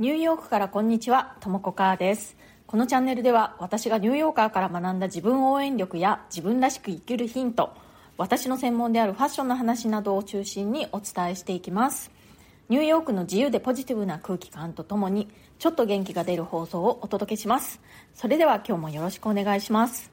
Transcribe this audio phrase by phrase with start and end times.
[0.00, 2.34] ニューヨークからこんにちは、ともこかーです。
[2.66, 7.74] このチャンネルでは私がニューヨーカーから学んだ自分応援力や自分らしく生きるヒント、
[8.16, 12.10] 私の専門であるファッションの話などを中心にお伝えしていきます。
[12.70, 15.28] ニューヨークの自由でポジティブな空気感とともに、
[15.58, 17.78] ちょっと元気が出る放送をお届けします。
[18.14, 20.10] それでは今日もよろしくお願いします。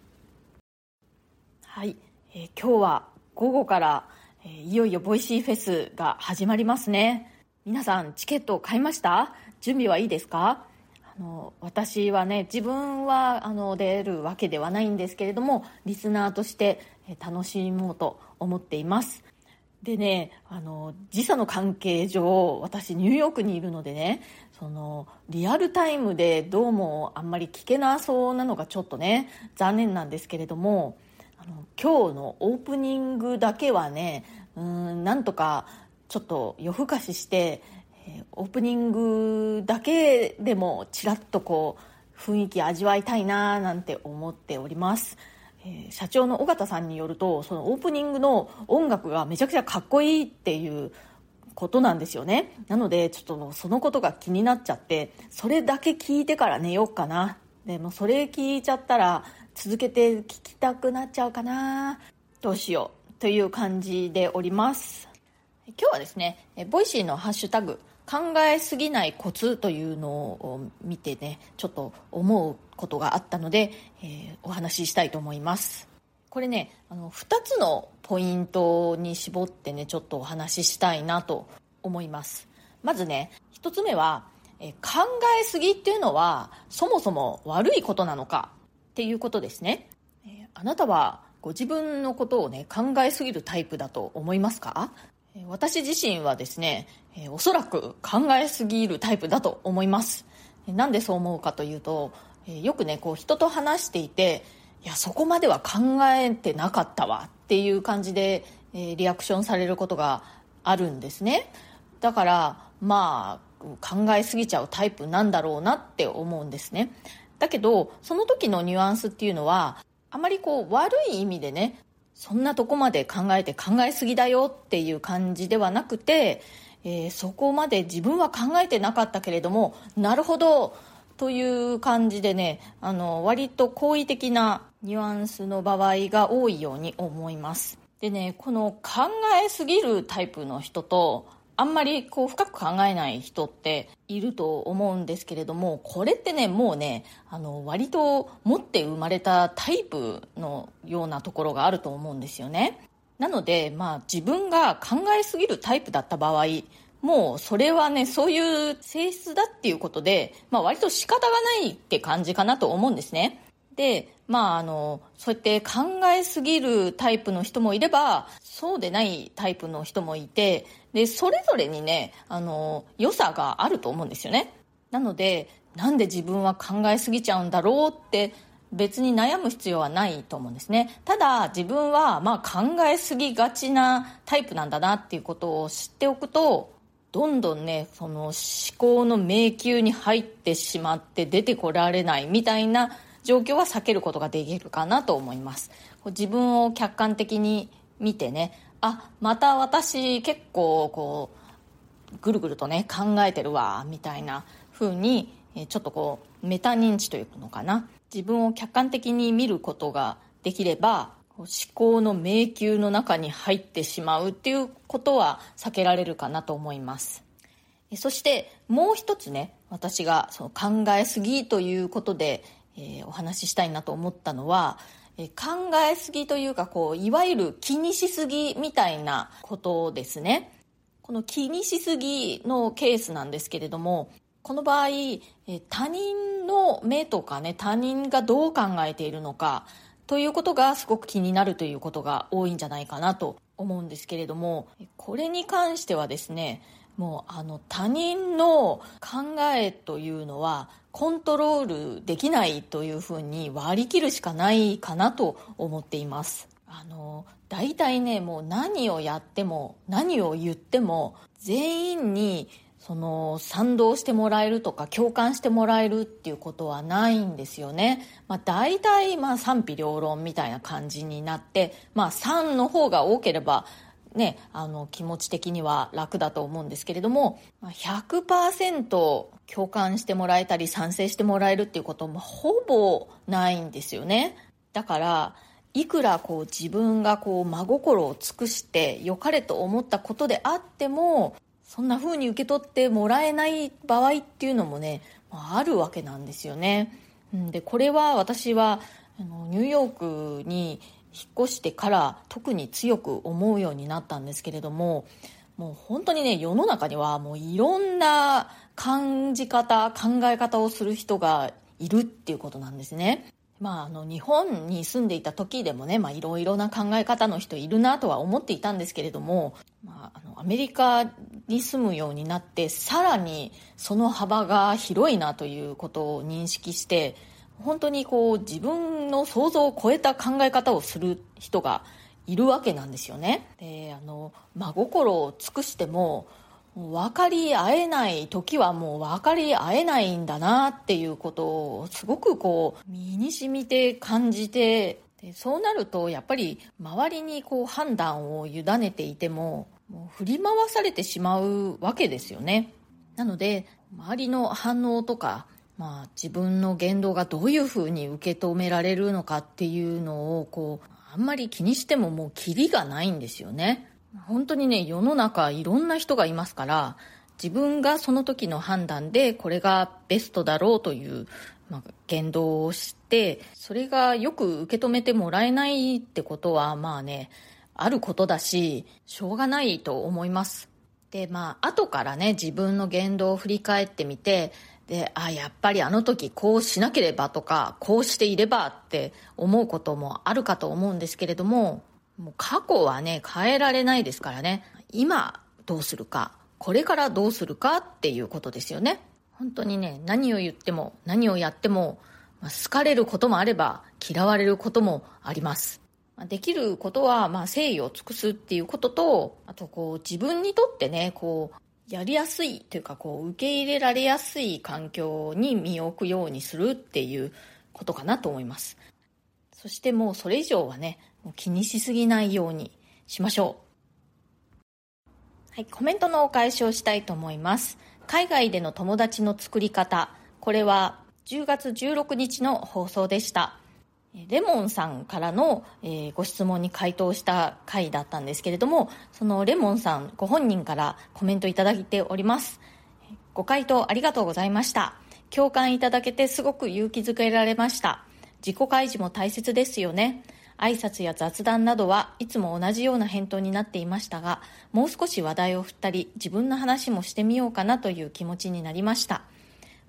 [1.63, 1.95] はい、
[2.35, 4.05] えー今日は午後から、
[4.43, 7.36] えーいよいよボイシーフェスが始まりますね。
[7.67, 9.33] 皆さんチケットを買いました？
[9.59, 10.63] 準備はいいですか？
[11.03, 19.21] あの私はね自分はあの出るわけではないんですけれどもリスナーとしてえ楽しもうと思っています。
[19.83, 24.21] でねあの時差の関係上私ニューヨークにいるのでね
[24.57, 29.27] そのリアルタイムでどうもあんまり聞けなそうなのがちょっとね
[29.57, 30.97] 残念なんですけれども
[31.37, 34.23] あの今日のオープニングだけはね
[34.55, 35.65] うんなんとか
[36.09, 37.61] ちょっと夜更かしして、
[38.07, 41.77] えオープニングだけでもちらっとこ
[42.17, 45.17] う雰囲気味わいたいななんて思っております、
[45.65, 50.91] え社長の尾形さんによるとそのオープニングの音楽がめちゃくちゃかっこいいっていう
[51.53, 52.53] ことなんですよね。
[52.67, 57.37] なのでちょっとそのことが気になっちゃってそれだけ聞いてから寝ようかな。
[57.65, 61.99] でもそれ聞いちゃったら続けて聞きたくなっちゃうかな。
[62.41, 63.19] どうしよう。
[63.19, 65.16] という感じでおります。
[65.67, 66.37] 今日はですね
[66.69, 75.89] ボイシーのハッシュタグ考えすぎないコツというのを見てねちょっと思うことがあったので、えーお話ししたいと思います。
[76.29, 81.49] これねあの2つのポイントに絞ってねちょっとお話ししたいなと
[81.83, 82.47] 思います。
[82.81, 84.25] まずね1つ目は
[84.61, 85.01] え考
[85.41, 88.51] えすぎっていうのはそもそも悪いことなのか
[88.91, 89.89] っていうことですね。
[90.25, 94.91] えあなたはご自分のことをね考えすぎるタイプだと思いますか？
[95.45, 100.25] 私自身はですね、えおそらく考えすぎるタイプだと思います。
[100.67, 102.11] なんでそう思うかというと、
[102.47, 104.43] よくねこう人と話していて
[104.83, 110.23] いやそこまでは考えてなかったわっていう感じで、リアクションされることが
[110.63, 111.51] あるんですね。
[111.99, 116.91] だからまあ考えすぎちゃうタイプなんだろうなって思うんですね。
[117.39, 119.77] だけどその時のニュアンスっていうのは
[120.09, 121.79] あまりこう悪い意味でね
[122.17, 126.41] そんなとこまで考えて考えすぎだよっていう感じではなくて、
[126.83, 130.75] えーそこまで自分は考えてなかったけれどもなるほど
[131.17, 131.41] とい
[131.73, 137.77] う感じでねあの割と好意的なニュアンスの場合が多いように思います。
[138.01, 139.09] でねこの考
[139.43, 141.27] えすぎるタイプの人と
[141.57, 152.79] あんまりこう深く考えない人っていると思うんですけれどもこれってねもうねあの割と持って生まれたタイプのようなところがあると思うんですよね。
[153.17, 156.45] なのでまあ自分が考えすぎるタイプだった場合
[157.01, 163.43] もうそれはねそういう性質だっていうことで、まあ、割と仕方がないって感じかなと思うんですね。
[163.75, 170.65] でまああのそうやって考えすぎるタイプの人もいればそうでないタイプの人もいて
[170.97, 174.51] でそれぞれにねあの良さがあると思うんですよね。
[174.89, 178.33] なのでなんで自分は考えすぎちゃうんだろうって
[178.71, 180.99] 別に悩む必要はないと思うんですね。
[181.05, 186.73] ただ自分はまあ考えすぎがちなタイプなんだなっていうことを知っておくと
[187.11, 188.33] どんどんねその思
[188.79, 195.69] 考の迷宮に入ってしまって出てこられないみたいな状況は避けることができるかなと思います。
[196.07, 197.69] 自分を客観的に
[197.99, 201.29] 見てねあまた私結構こ
[202.13, 205.33] うぐるぐるとね考えてるわみたいな風に
[205.69, 207.89] ちょっとこうメタ認知というのかな。
[208.13, 217.23] 自分を客観的に見ることができれば思考の迷宮の中に入ってしまうっていうことは避けられるかなと思います。
[217.95, 222.43] そしてもう一つね私がその考えすぎということで、
[222.77, 224.77] えーお話ししたいなと思ったのは
[225.17, 230.51] え考えすぎというかこういわゆる気にしすぎみたいなことですね。
[231.01, 234.11] この気にしすぎのケースなんですけれども
[234.41, 234.87] この場合
[235.69, 239.65] 他人の目とかね他人がどう考えているのか
[240.05, 246.61] ということがすごく気になるということが多いんじゃないかなと思うんですけれどもこれに関してはですね
[246.97, 256.47] もうあの他人の考えというのはコントロールできないというふうに割り切るしかないかなと思っています。
[256.67, 262.49] あの大体ねもう何をやっても何を言っても全員に
[262.79, 273.65] その賛同してもらえるとか共感してもらえるっていうことはないんですよね、まあ、大体まあ賛否両論みたいな感じになって、まあ、賛の方が多ければ
[274.17, 284.35] ね、あの気持ち的には楽だと思うんですけれども100%共感してもらえたり賛成してもらえるっていうこともほぼないんですよね。
[284.73, 285.35] だから
[285.73, 296.91] いくらこう自分がこう真心を尽くして良かれと思ったことであってもそんな風に受け取ってもらえない場合っていうのもねあるわけなんですよね。
[297.51, 298.79] でこれは私は
[299.19, 300.79] あのニューヨークに
[301.17, 305.05] 引っ越してから特に強く思うようになったんですけれども
[305.57, 313.31] もう本当にね世の中にはもういろんな感じ方考え方をする人がいるっていうことなんですね。
[313.59, 321.05] まあ、あの日本に住んでいた時でもねいろいろな考え方の人いるなとは思っていたんですけれども、まあ、あのアメリカ
[321.47, 327.15] に住むようになってさらにその幅が広いなということを認識して
[327.63, 331.83] 本当にこう自分の想像を超えた考え方をする人が
[332.27, 333.47] いるわけなんですよね。
[333.59, 336.27] であの真心を尽くしても
[336.75, 352.71] 分かり合えない時はもう分かり合えないんだなっていうことをすごくこう身に染みて感じてでそうなるとやっぱり周りにこう判断を委ねていてももう振り回されてしまうわけですよね。
[353.15, 353.65] なので
[353.97, 363.91] 周りの反応とかまあ、自分の言動がどういうふうに受け止められるのかっていうのをこうあんまり気にしてももうキリがないんですよね。
[364.25, 366.97] 本当にね世の中いろんな人がいますから
[367.41, 371.27] 自分がその時の判断でこれがベストだろうという、
[371.69, 377.29] まあ、言動をしてそれがよく受け止めてもらえないってことはまあね
[377.75, 380.69] あることだししょうがないと思います。
[381.11, 384.51] でまあ後からね自分の言動を振り返ってみて
[384.87, 391.83] であやっぱりあの時こうしなければとかこうしていればって思うこともあるかと思うんですけれども
[392.17, 394.63] もう過去はね変えられないですからね。
[394.93, 399.01] 今どうするかこれからどうするかっていうことですよね。
[399.33, 401.99] 本当にね何を言っても何をやっても、
[402.41, 405.81] ま、好かれることもあれば嫌われることもあります。
[406.25, 411.57] できることは、まあ、誠意を尽くすっていうことと、あと、こう、自分にとってね、こう、
[411.89, 417.31] やりやすいというかこう受け入れられやすい環境に身を置くようにするっていう
[417.71, 418.77] ことかなと思います。
[419.53, 422.71] そしてもうそれ以上はねもう気にしすぎないように
[423.07, 425.53] しましょう。
[425.55, 427.77] はいコメントのお返しをしたいと思います。
[428.05, 430.09] 海外での友達の作り方。
[430.41, 433.57] これは10月16日の放送でした。
[434.27, 442.59] レモンさんからの、えー、ご質問に回答した回だったんですけれどもそのレモンさんご本人からコメントいただいております。
[443.33, 444.95] ご回答ありがとうございました。
[445.29, 448.03] 共感いただけてすごく勇気づけられました。
[448.45, 450.23] 自己開示も大切ですよね。
[450.57, 454.41] 挨拶や雑談などはいつも同じような返答になっていましたが
[454.71, 459.21] もう少し話題を振ったり自分の話もしてみようかなという気持ちになりました。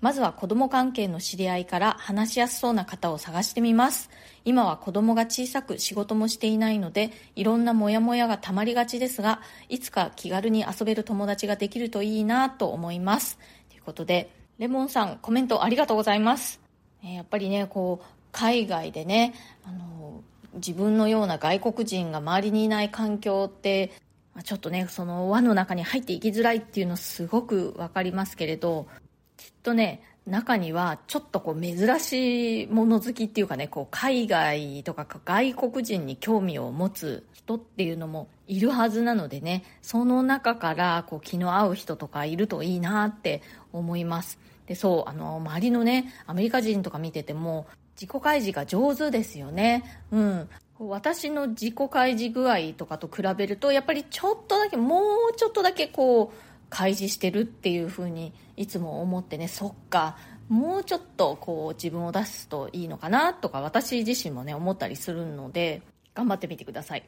[0.01, 4.09] まずは子供関係の知り合いから話しやすそうな方を探してみます。
[4.45, 13.37] 今は子供が小さく仕事もしていないので、いろんなモヤモヤがたまりがちですが、いつか気軽に遊べる友達ができるといいなと思います。
[13.69, 16.61] ということで、レモンさんコメントありがとうございます。
[17.03, 19.33] えやっぱりね、こう、海外でね、
[19.65, 20.21] あの、
[20.53, 23.91] 自分のような外国人が周りにいない環境って
[24.43, 28.87] ちょっとねその輪の中に入っていきづらいっていうのすごく分かりますけれど
[29.51, 43.41] っとね中にはちょっとこう珍しいもの好きっていうかねこう海外とか外国人に興味を持つ人っていうのもいるはずなのでねその中からこう気の合う人とかいるといいなって
[43.73, 44.39] 思います。
[44.67, 47.65] でそうあの周りのねアメリカ人とか見てても
[47.99, 49.83] 自己開示が上手ですよね。
[50.11, 50.49] うん。
[50.79, 55.01] 私の自己開示具合とかと比べるとやっぱりちょっとだけも
[55.33, 59.47] うちょっとだけこう開示してるっていうふうにいつも思ってね。
[59.47, 60.17] そっか。
[60.49, 65.83] もうちょっとこう自分を出すといいのかなとか私自身もね思ったりするので
[66.15, 67.03] 頑張ってみてください。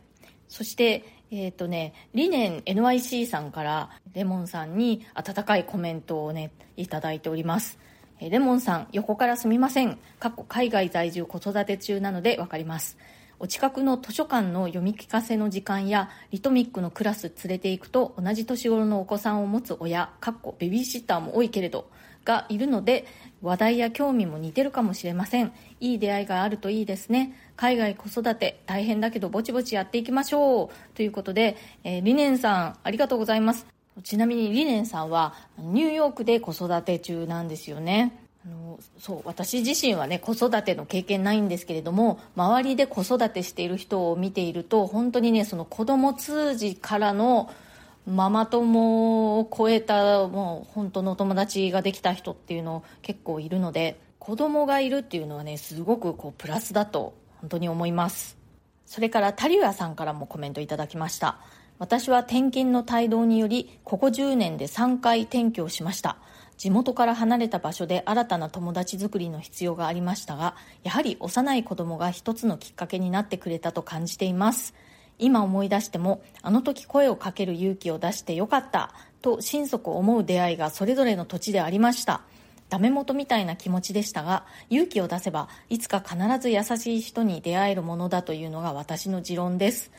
[0.47, 7.79] そしてえっ、ー、とね理念 NYC さんからレモンさんに温かいコメントをねいただいております。
[8.19, 9.97] レモンさん横からすみません。
[10.19, 12.97] 過去海外在住子育て中なので分かります。
[13.43, 21.89] お近くの図書館の読み聞かせの時間やリトミックのクラス連れて行くと同じ年頃のお子さんを持つ親かっこベビーシッターも多いけれど
[22.24, 23.07] がいるので
[23.41, 25.53] 話題や興味も似てるかもしれません。
[25.79, 27.36] いい出会いがあるといいですね。
[27.55, 30.95] 海外子育て大変だけどぼちぼちやっていきましょう。
[30.95, 33.65] ということで、えー、リネンさんありがとうございます。
[34.03, 38.15] ちなみにリネンさんはニューヨークで子育て中なんですよね。
[38.45, 47.51] あのそう私自身はね子育ての経験ないんですけれども周りで子育てしている人を見ていると本当にねその子供通じからの
[48.07, 58.38] ママ友を超えたもう本当の友達ができた人っていうの結構いるので子供がいるっていうのはねすごくこうプラスだと本当に思います。
[58.86, 61.39] それからタリュアさんからもコメントいただきました。
[61.79, 66.17] 私は転勤の帯同によりここ10年で3回転居をしました。
[66.61, 74.75] 地元から離れた場所で新たな友達作りの必要がありましたがやはり幼い子供が一つのきっかけになってくれたと感じています。
[75.17, 82.21] 今思い出してもあの時声をかける勇気を出してよかったと心底思う出会いがそれぞれの土地でありました。
[82.69, 89.89] ダメ元みたいな気持ちでしたが勇気を出せばいつか必ず優しい人に出会えるものだというのが私の持論です。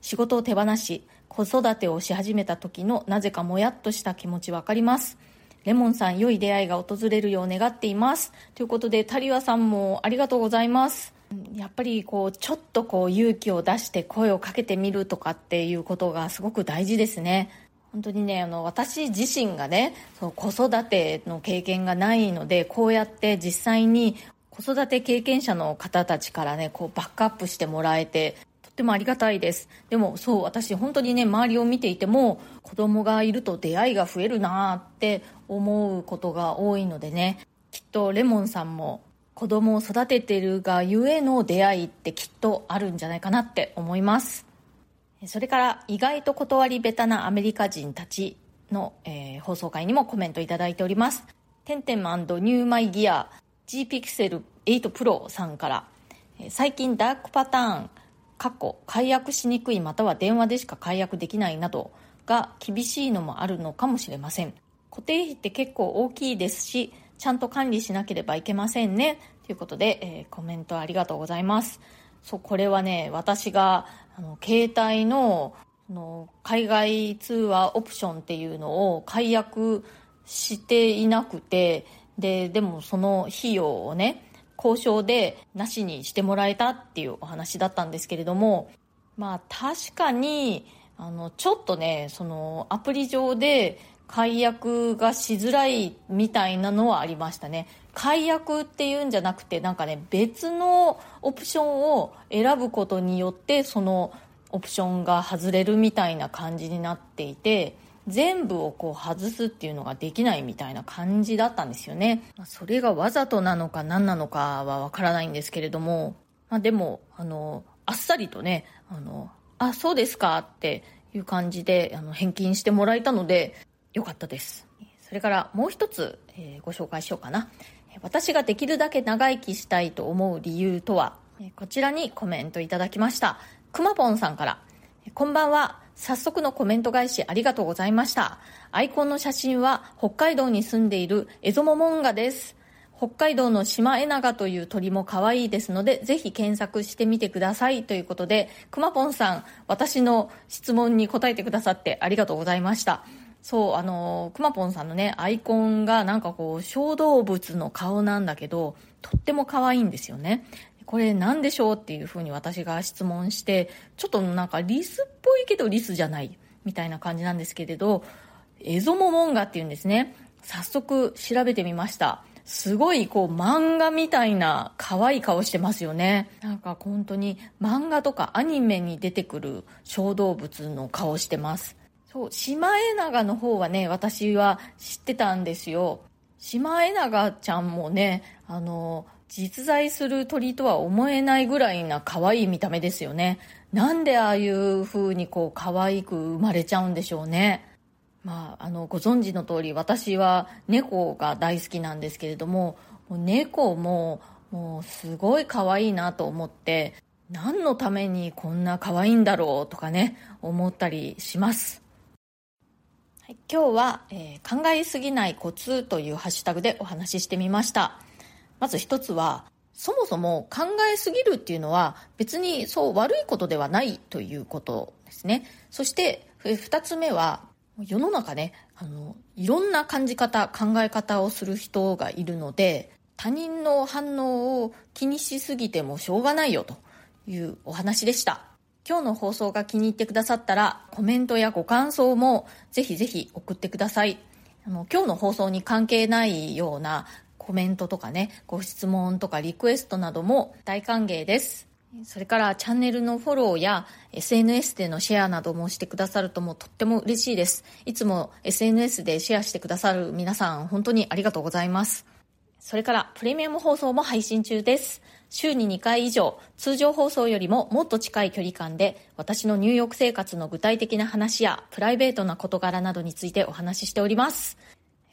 [0.00, 5.18] 仕事を手放し子育てをし始めた時のなぜかもやっとした気持ちわかります。
[5.64, 8.32] レモンさん良い出会いが訪れるよう願っています。
[8.54, 11.14] ということでタリワさんもありがとうございます。
[11.54, 17.50] やっぱりこうちょっとこう勇気を出して声をかけてみるとかっていうことがすごく大事ですね。
[17.92, 24.16] 本当にねあの私自身がねその子育ての経験がないのでこうやって実際に
[24.50, 28.36] 子育て経験者の方たちからねこうバックアップしてもらえて
[28.74, 29.68] ってもありがたいです。
[29.88, 37.38] でもそう私本当にね周りを見ていても子供がいると出会いが増えるなって思うことが多いのでね。
[37.70, 39.02] きっとレモンさんも
[39.34, 44.44] 子供を育ててるがゆえの出会いってきっとあるんじゃないかなって思います。
[45.26, 48.36] それから意外と断り下手なアメリカ人たち
[48.72, 51.24] の、えー、放送回にもコメントいただいております。
[51.64, 53.30] テンテンマンニューマイギア
[53.66, 55.84] G ピクセル8 Pro さんから
[56.50, 57.90] 最近ダークパターン
[58.38, 61.90] 過去解約しにくいまたは電話でしか解約できないなど
[62.26, 64.54] が厳しいのもあるのかもしれません。
[64.90, 69.18] 固定費って結構大きいですしちゃんと管理しなければいけませんね。
[69.46, 71.80] ということで、えー、コメントありがとうございます。
[72.22, 73.86] そうこれはね私が
[74.16, 75.54] あの携帯の
[75.90, 79.84] の海外通話オプションっていうのを解約
[80.24, 81.86] していなくて
[82.18, 84.30] ででもその費用をね
[84.64, 88.70] 交渉でなしにしてもらえたっていうお話だったんですけれども
[89.16, 90.66] まあ確かに
[90.96, 97.66] あのちょっとねそのアプリ上で解約がしづらいみたいなのはありましたね。
[97.94, 104.12] 解約っていうんじゃなくてなんかね別のオプションを選ぶことによってその
[104.50, 107.76] オプションが外れるみたいな感じになっていて
[108.06, 112.22] 全部をこう外すっていうのができないみたいな感じだったんですよね。
[112.44, 116.16] それがわざとなのか何なのかはわからないんですけれども、
[116.50, 120.84] まあ、でも、あの、あっさりとね、あの、あ、そうですかって
[121.14, 123.54] いう感じであの返金してもらえたので、
[123.92, 124.66] よかったです。
[125.00, 127.48] それからもう一つ、えー、ご紹介しようかな。
[128.02, 131.16] 私ができるだけ長生きしたいと思う理由とは、
[131.56, 133.38] こちらにコメントいただきました。
[133.72, 134.62] くまぽんさんから、
[135.14, 135.83] こんばんは。
[135.94, 138.38] 早速のコメント返しありがとうございました。
[138.72, 142.56] アイコンの写真は北海道に住んでいるエゾモモンガです。
[142.96, 153.04] 北海道のシマエナガという鳥も可愛いですので、ぜひ検索してみてくださいということで、くまぽんさん、私の質問に答えてくださってありがとうございました。
[153.42, 160.46] そう、あの、くまぽんさんのね、アイコンがなんかこう、小動物の顔なんだけど、とっても可愛いんですよね。
[160.86, 168.04] これ何でしょうっていうふうに私が質問して、ちょっとなんかリスっぽいけどリスじゃないみたいな感じなんですけれど、
[168.60, 170.14] エゾモモンガっていうんですね。
[170.42, 172.22] 早速調べてみました。
[172.44, 176.28] すごいこう漫画みたいな可愛い顔してますよね。
[176.42, 181.76] なんか本当に漫画とかアニメに出てくる小動物の顔してます。
[182.12, 186.02] そう、シマエナガの方はね、私は知ってたんですよ。
[186.38, 193.40] シマエナガちゃんもね、あの、実在する鳥とは思えないぐらいな可愛い見た目ですよね。
[193.72, 197.68] なんでああいう風にこう可愛く生まれちゃうんでしょうね。
[198.22, 202.76] まあ、あの、ご存知の通り私は猫が大好きなんですけれども、
[203.10, 204.20] 猫も
[204.52, 206.94] もうすごい可愛いなと思って、
[207.28, 211.82] 何のためにこんな可愛いんだろうとかね、思ったりします。
[213.22, 217.98] はい、今日は、えー、考えすぎないコツというハッシュタグでお話ししてみました。
[218.60, 219.44] まず一つは、
[219.74, 225.44] そもそも考えすぎるっていうのは別にそう悪いことではないということですね。
[225.70, 227.42] そして二つ目は
[227.84, 236.76] 世の中ね、あの、いろんな感じ方、考え方をする人がいるので他人の反応を気にしすぎてもしょうがないよと
[237.26, 238.42] いうお話でした。
[238.86, 244.18] 今日の放送が気に入ってくださったらコメントやご感想もぜひぜひ送ってください。
[244.66, 247.06] あの今日の放送に関係ないような
[247.44, 251.68] コメントとかね、ご質問とかリクエストなども大歓迎です。
[252.02, 257.64] それからチャンネルのフォローや SNS でのシェアなどもしてくださるともとっても嬉しいです。
[257.84, 262.04] いつも SNS でシェアしてくださる皆さん本当にありがとうございます。
[262.58, 265.02] それからプレミアム放送も配信中です。
[265.30, 274.56] 週に2回以上、通常放送よりももっと近い距離感で私の入浴生活の具体的な話やプライベートな事柄などについてお話ししております。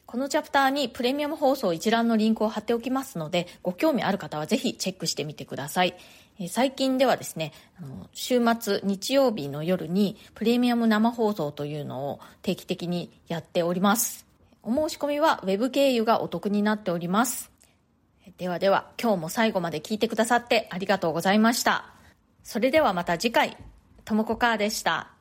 [0.05, 5.96] このチャプターにプレミアム放送一覧のリンクを貼っておきますので、ご興味ある方はぜひチェックしてみてください。
[6.50, 7.53] 最近ではですね、
[8.13, 14.25] 週末日曜日の夜にプレミアム生放送というのを定期的にやっております。
[14.63, 17.51] お申し込みは Web 経由がお得になっております。
[18.38, 21.86] ではでは、今日も最後まで聞いてくださってありがとうございました。
[22.43, 23.55] それではまた次回、
[24.03, 25.12] ともこかーでした。